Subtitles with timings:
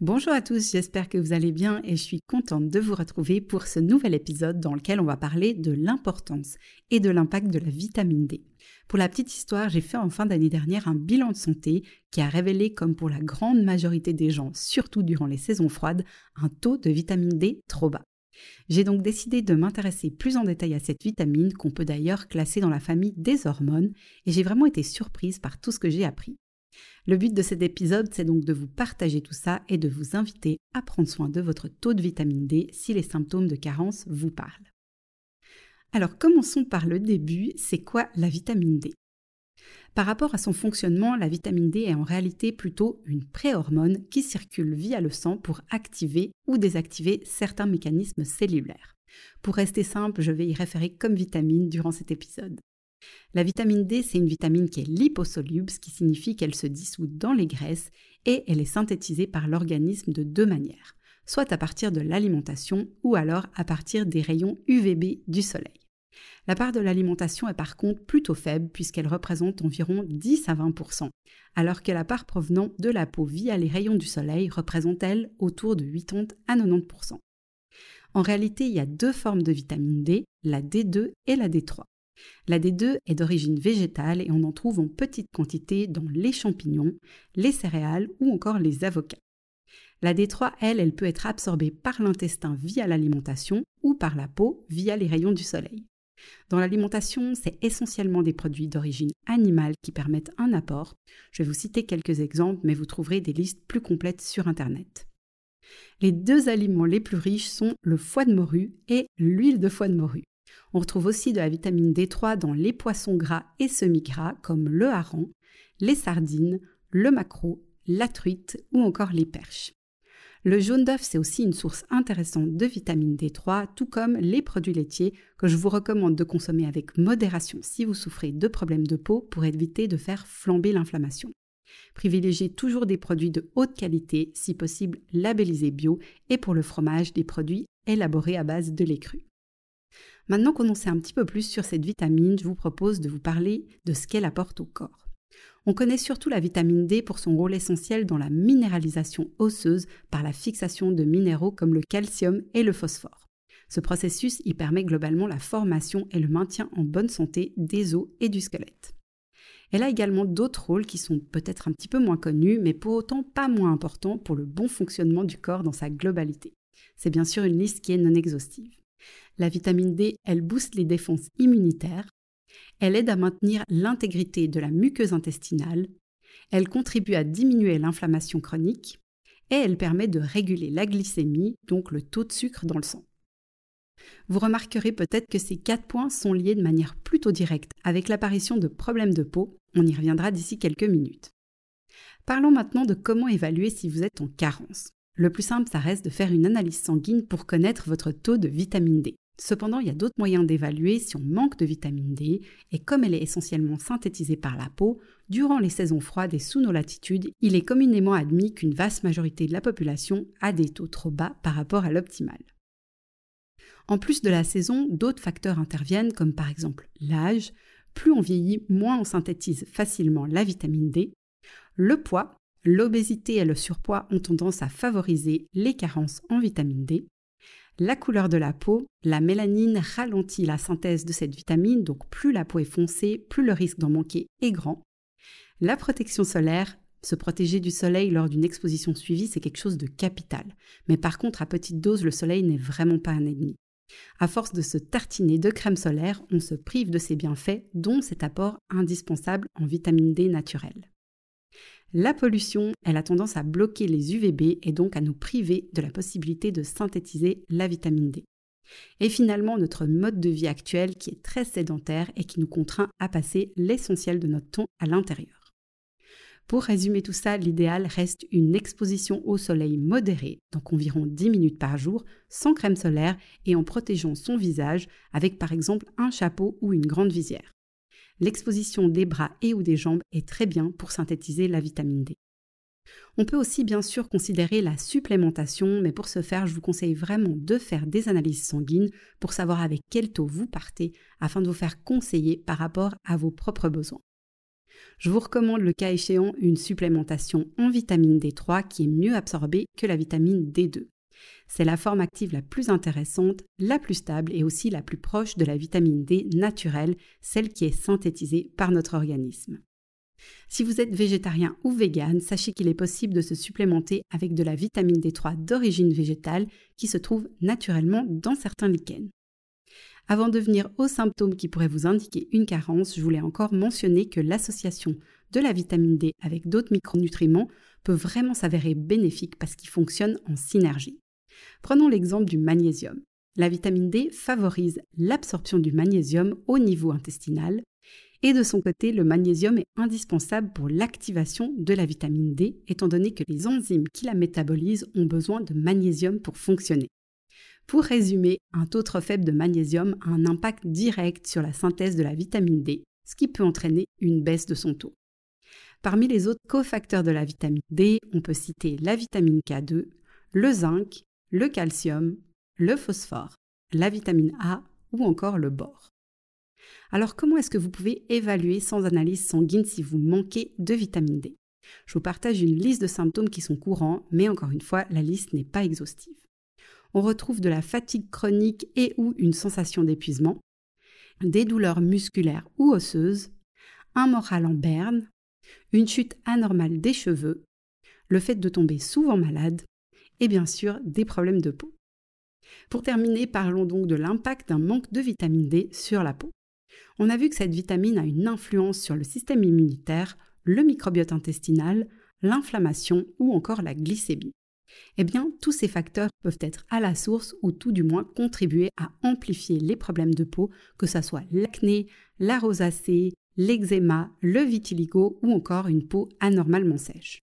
[0.00, 3.40] Bonjour à tous, j'espère que vous allez bien et je suis contente de vous retrouver
[3.40, 6.56] pour ce nouvel épisode dans lequel on va parler de l'importance
[6.90, 8.42] et de l'impact de la vitamine D.
[8.88, 12.20] Pour la petite histoire, j'ai fait en fin d'année dernière un bilan de santé qui
[12.20, 16.04] a révélé, comme pour la grande majorité des gens, surtout durant les saisons froides,
[16.42, 18.02] un taux de vitamine D trop bas.
[18.68, 22.60] J'ai donc décidé de m'intéresser plus en détail à cette vitamine qu'on peut d'ailleurs classer
[22.60, 23.92] dans la famille des hormones
[24.26, 26.36] et j'ai vraiment été surprise par tout ce que j'ai appris.
[27.06, 30.16] Le but de cet épisode, c'est donc de vous partager tout ça et de vous
[30.16, 34.04] inviter à prendre soin de votre taux de vitamine D si les symptômes de carence
[34.08, 34.72] vous parlent.
[35.92, 38.92] Alors commençons par le début, c'est quoi la vitamine D?
[39.94, 44.22] Par rapport à son fonctionnement, la vitamine D est en réalité plutôt une préhormone qui
[44.22, 48.96] circule via le sang pour activer ou désactiver certains mécanismes cellulaires.
[49.42, 52.60] Pour rester simple, je vais y référer comme vitamine durant cet épisode.
[53.34, 57.06] La vitamine D, c'est une vitamine qui est liposoluble, ce qui signifie qu'elle se dissout
[57.06, 57.90] dans les graisses
[58.26, 63.16] et elle est synthétisée par l'organisme de deux manières, soit à partir de l'alimentation ou
[63.16, 65.80] alors à partir des rayons UVB du soleil.
[66.46, 71.10] La part de l'alimentation est par contre plutôt faible puisqu'elle représente environ 10 à 20%
[71.56, 75.30] alors que la part provenant de la peau via les rayons du soleil représente elle
[75.38, 77.18] autour de 80 à 90%
[78.14, 81.82] En réalité, il y a deux formes de vitamine D, la D2 et la D3.
[82.46, 86.92] La D2 est d'origine végétale et on en trouve en petite quantité dans les champignons,
[87.34, 89.18] les céréales ou encore les avocats.
[90.02, 94.66] La D3, elle, elle peut être absorbée par l'intestin via l'alimentation ou par la peau
[94.68, 95.86] via les rayons du soleil.
[96.48, 100.94] Dans l'alimentation, c'est essentiellement des produits d'origine animale qui permettent un apport.
[101.32, 105.06] Je vais vous citer quelques exemples, mais vous trouverez des listes plus complètes sur Internet.
[106.00, 109.88] Les deux aliments les plus riches sont le foie de morue et l'huile de foie
[109.88, 110.24] de morue.
[110.72, 114.88] On retrouve aussi de la vitamine D3 dans les poissons gras et semi-gras comme le
[114.88, 115.30] hareng,
[115.80, 116.60] les sardines,
[116.90, 119.72] le maquereau, la truite ou encore les perches.
[120.46, 124.74] Le jaune d'œuf, c'est aussi une source intéressante de vitamine D3, tout comme les produits
[124.74, 128.96] laitiers que je vous recommande de consommer avec modération si vous souffrez de problèmes de
[128.96, 131.32] peau pour éviter de faire flamber l'inflammation.
[131.94, 137.14] Privilégiez toujours des produits de haute qualité, si possible labellisés bio, et pour le fromage,
[137.14, 139.24] des produits élaborés à base de lait cru.
[140.28, 143.08] Maintenant qu'on en sait un petit peu plus sur cette vitamine, je vous propose de
[143.08, 145.08] vous parler de ce qu'elle apporte au corps.
[145.66, 150.22] On connaît surtout la vitamine D pour son rôle essentiel dans la minéralisation osseuse par
[150.22, 153.28] la fixation de minéraux comme le calcium et le phosphore.
[153.68, 158.06] Ce processus y permet globalement la formation et le maintien en bonne santé des os
[158.20, 158.94] et du squelette.
[159.72, 162.92] Elle a également d'autres rôles qui sont peut-être un petit peu moins connus, mais pour
[162.92, 166.54] autant pas moins importants pour le bon fonctionnement du corps dans sa globalité.
[166.96, 168.70] C'est bien sûr une liste qui est non exhaustive.
[169.38, 172.08] La vitamine D, elle booste les défenses immunitaires,
[172.78, 175.88] elle aide à maintenir l'intégrité de la muqueuse intestinale,
[176.50, 179.00] elle contribue à diminuer l'inflammation chronique
[179.50, 183.04] et elle permet de réguler la glycémie, donc le taux de sucre dans le sang.
[184.28, 188.56] Vous remarquerez peut-être que ces quatre points sont liés de manière plutôt directe avec l'apparition
[188.56, 191.30] de problèmes de peau, on y reviendra d'ici quelques minutes.
[192.26, 194.88] Parlons maintenant de comment évaluer si vous êtes en carence.
[195.16, 198.48] Le plus simple, ça reste de faire une analyse sanguine pour connaître votre taux de
[198.48, 199.14] vitamine D.
[199.36, 203.02] Cependant, il y a d'autres moyens d'évaluer si on manque de vitamine D, et comme
[203.02, 207.30] elle est essentiellement synthétisée par la peau, durant les saisons froides et sous nos latitudes,
[207.40, 211.36] il est communément admis qu'une vaste majorité de la population a des taux trop bas
[211.42, 212.38] par rapport à l'optimal.
[213.88, 217.52] En plus de la saison, d'autres facteurs interviennent, comme par exemple l'âge.
[217.92, 221.12] Plus on vieillit, moins on synthétise facilement la vitamine D.
[221.76, 227.06] Le poids, l'obésité et le surpoids ont tendance à favoriser les carences en vitamine D.
[227.80, 232.30] La couleur de la peau, la mélanine ralentit la synthèse de cette vitamine, donc plus
[232.30, 234.84] la peau est foncée, plus le risque d'en manquer est grand.
[235.60, 239.88] La protection solaire, se protéger du soleil lors d'une exposition suivie, c'est quelque chose de
[239.88, 240.44] capital.
[240.88, 243.56] Mais par contre, à petite dose, le soleil n'est vraiment pas un ennemi.
[244.20, 248.00] À force de se tartiner de crème solaire, on se prive de ses bienfaits, dont
[248.02, 250.90] cet apport indispensable en vitamine D naturelle.
[251.92, 255.80] La pollution, elle a tendance à bloquer les UVB et donc à nous priver de
[255.80, 258.24] la possibilité de synthétiser la vitamine D.
[259.00, 262.88] Et finalement, notre mode de vie actuel qui est très sédentaire et qui nous contraint
[262.98, 265.52] à passer l'essentiel de notre temps à l'intérieur.
[266.46, 271.58] Pour résumer tout ça, l'idéal reste une exposition au soleil modérée, donc environ 10 minutes
[271.58, 273.16] par jour, sans crème solaire
[273.46, 277.53] et en protégeant son visage avec par exemple un chapeau ou une grande visière.
[278.20, 282.16] L'exposition des bras et ou des jambes est très bien pour synthétiser la vitamine D.
[283.16, 286.94] On peut aussi bien sûr considérer la supplémentation, mais pour ce faire, je vous conseille
[286.94, 288.90] vraiment de faire des analyses sanguines
[289.20, 293.16] pour savoir avec quel taux vous partez afin de vous faire conseiller par rapport à
[293.16, 294.00] vos propres besoins.
[294.98, 299.66] Je vous recommande le cas échéant une supplémentation en vitamine D3 qui est mieux absorbée
[299.76, 300.86] que la vitamine D2.
[301.48, 305.36] C'est la forme active la plus intéressante, la plus stable et aussi la plus proche
[305.36, 309.60] de la vitamine D naturelle, celle qui est synthétisée par notre organisme.
[310.48, 314.42] Si vous êtes végétarien ou vegan, sachez qu'il est possible de se supplémenter avec de
[314.42, 316.46] la vitamine D3 d'origine végétale
[316.76, 319.10] qui se trouve naturellement dans certains lichens.
[320.06, 324.06] Avant de venir aux symptômes qui pourraient vous indiquer une carence, je voulais encore mentionner
[324.06, 324.96] que l'association
[325.32, 327.48] de la vitamine D avec d'autres micronutriments
[327.84, 331.00] peut vraiment s'avérer bénéfique parce qu'il fonctionne en synergie.
[331.62, 333.00] Prenons l'exemple du magnésium.
[333.36, 337.62] La vitamine D favorise l'absorption du magnésium au niveau intestinal
[338.26, 342.88] et de son côté, le magnésium est indispensable pour l'activation de la vitamine D, étant
[342.88, 346.88] donné que les enzymes qui la métabolisent ont besoin de magnésium pour fonctionner.
[347.66, 351.96] Pour résumer, un taux trop faible de magnésium a un impact direct sur la synthèse
[351.96, 354.94] de la vitamine D, ce qui peut entraîner une baisse de son taux.
[355.82, 359.84] Parmi les autres cofacteurs de la vitamine D, on peut citer la vitamine K2,
[360.32, 361.02] le zinc,
[361.34, 362.16] le calcium,
[362.58, 363.34] le phosphore,
[363.72, 365.88] la vitamine A ou encore le bore.
[366.92, 371.18] Alors comment est-ce que vous pouvez évaluer sans analyse sanguine si vous manquez de vitamine
[371.18, 371.34] D?
[371.86, 375.02] Je vous partage une liste de symptômes qui sont courants, mais encore une fois, la
[375.02, 376.14] liste n'est pas exhaustive.
[376.92, 380.40] On retrouve de la fatigue chronique et ou une sensation d'épuisement,
[381.20, 383.32] des douleurs musculaires ou osseuses,
[383.96, 385.10] un moral en berne,
[385.72, 387.42] une chute anormale des cheveux,
[388.06, 389.62] le fait de tomber souvent malade
[390.24, 391.74] et bien sûr des problèmes de peau.
[392.70, 396.30] Pour terminer, parlons donc de l'impact d'un manque de vitamine D sur la peau.
[396.98, 401.12] On a vu que cette vitamine a une influence sur le système immunitaire, le microbiote
[401.12, 401.88] intestinal,
[402.22, 404.32] l'inflammation ou encore la glycémie.
[404.96, 408.70] Eh bien, tous ces facteurs peuvent être à la source ou tout du moins contribuer
[408.78, 411.86] à amplifier les problèmes de peau, que ce soit l'acné,
[412.18, 417.23] la rosacée, l'eczéma, le vitiligo ou encore une peau anormalement sèche.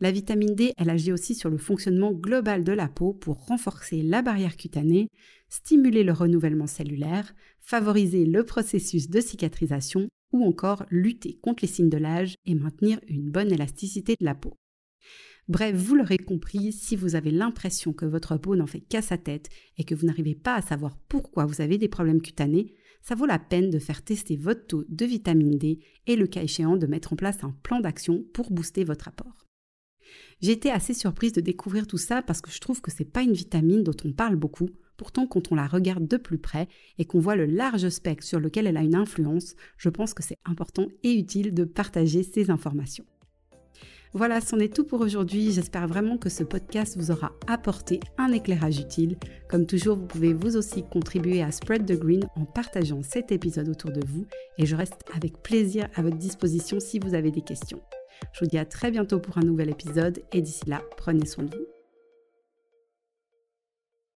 [0.00, 4.02] La vitamine D, elle agit aussi sur le fonctionnement global de la peau pour renforcer
[4.02, 5.08] la barrière cutanée,
[5.48, 11.90] stimuler le renouvellement cellulaire, favoriser le processus de cicatrisation ou encore lutter contre les signes
[11.90, 14.56] de l'âge et maintenir une bonne élasticité de la peau.
[15.48, 19.16] Bref, vous l'aurez compris, si vous avez l'impression que votre peau n'en fait qu'à sa
[19.16, 23.14] tête et que vous n'arrivez pas à savoir pourquoi vous avez des problèmes cutanés, ça
[23.14, 25.78] vaut la peine de faire tester votre taux de vitamine D
[26.08, 29.46] et le cas échéant de mettre en place un plan d'action pour booster votre apport.
[30.40, 33.22] J'ai été assez surprise de découvrir tout ça parce que je trouve que c'est pas
[33.22, 34.68] une vitamine dont on parle beaucoup.
[34.96, 36.68] Pourtant, quand on la regarde de plus près
[36.98, 40.22] et qu'on voit le large spectre sur lequel elle a une influence, je pense que
[40.22, 43.04] c'est important et utile de partager ces informations.
[44.16, 45.52] Voilà, c'en est tout pour aujourd'hui.
[45.52, 49.18] J'espère vraiment que ce podcast vous aura apporté un éclairage utile.
[49.46, 53.68] Comme toujours, vous pouvez vous aussi contribuer à Spread the Green en partageant cet épisode
[53.68, 54.24] autour de vous
[54.56, 57.82] et je reste avec plaisir à votre disposition si vous avez des questions.
[58.32, 61.44] Je vous dis à très bientôt pour un nouvel épisode et d'ici là, prenez soin
[61.44, 61.75] de vous.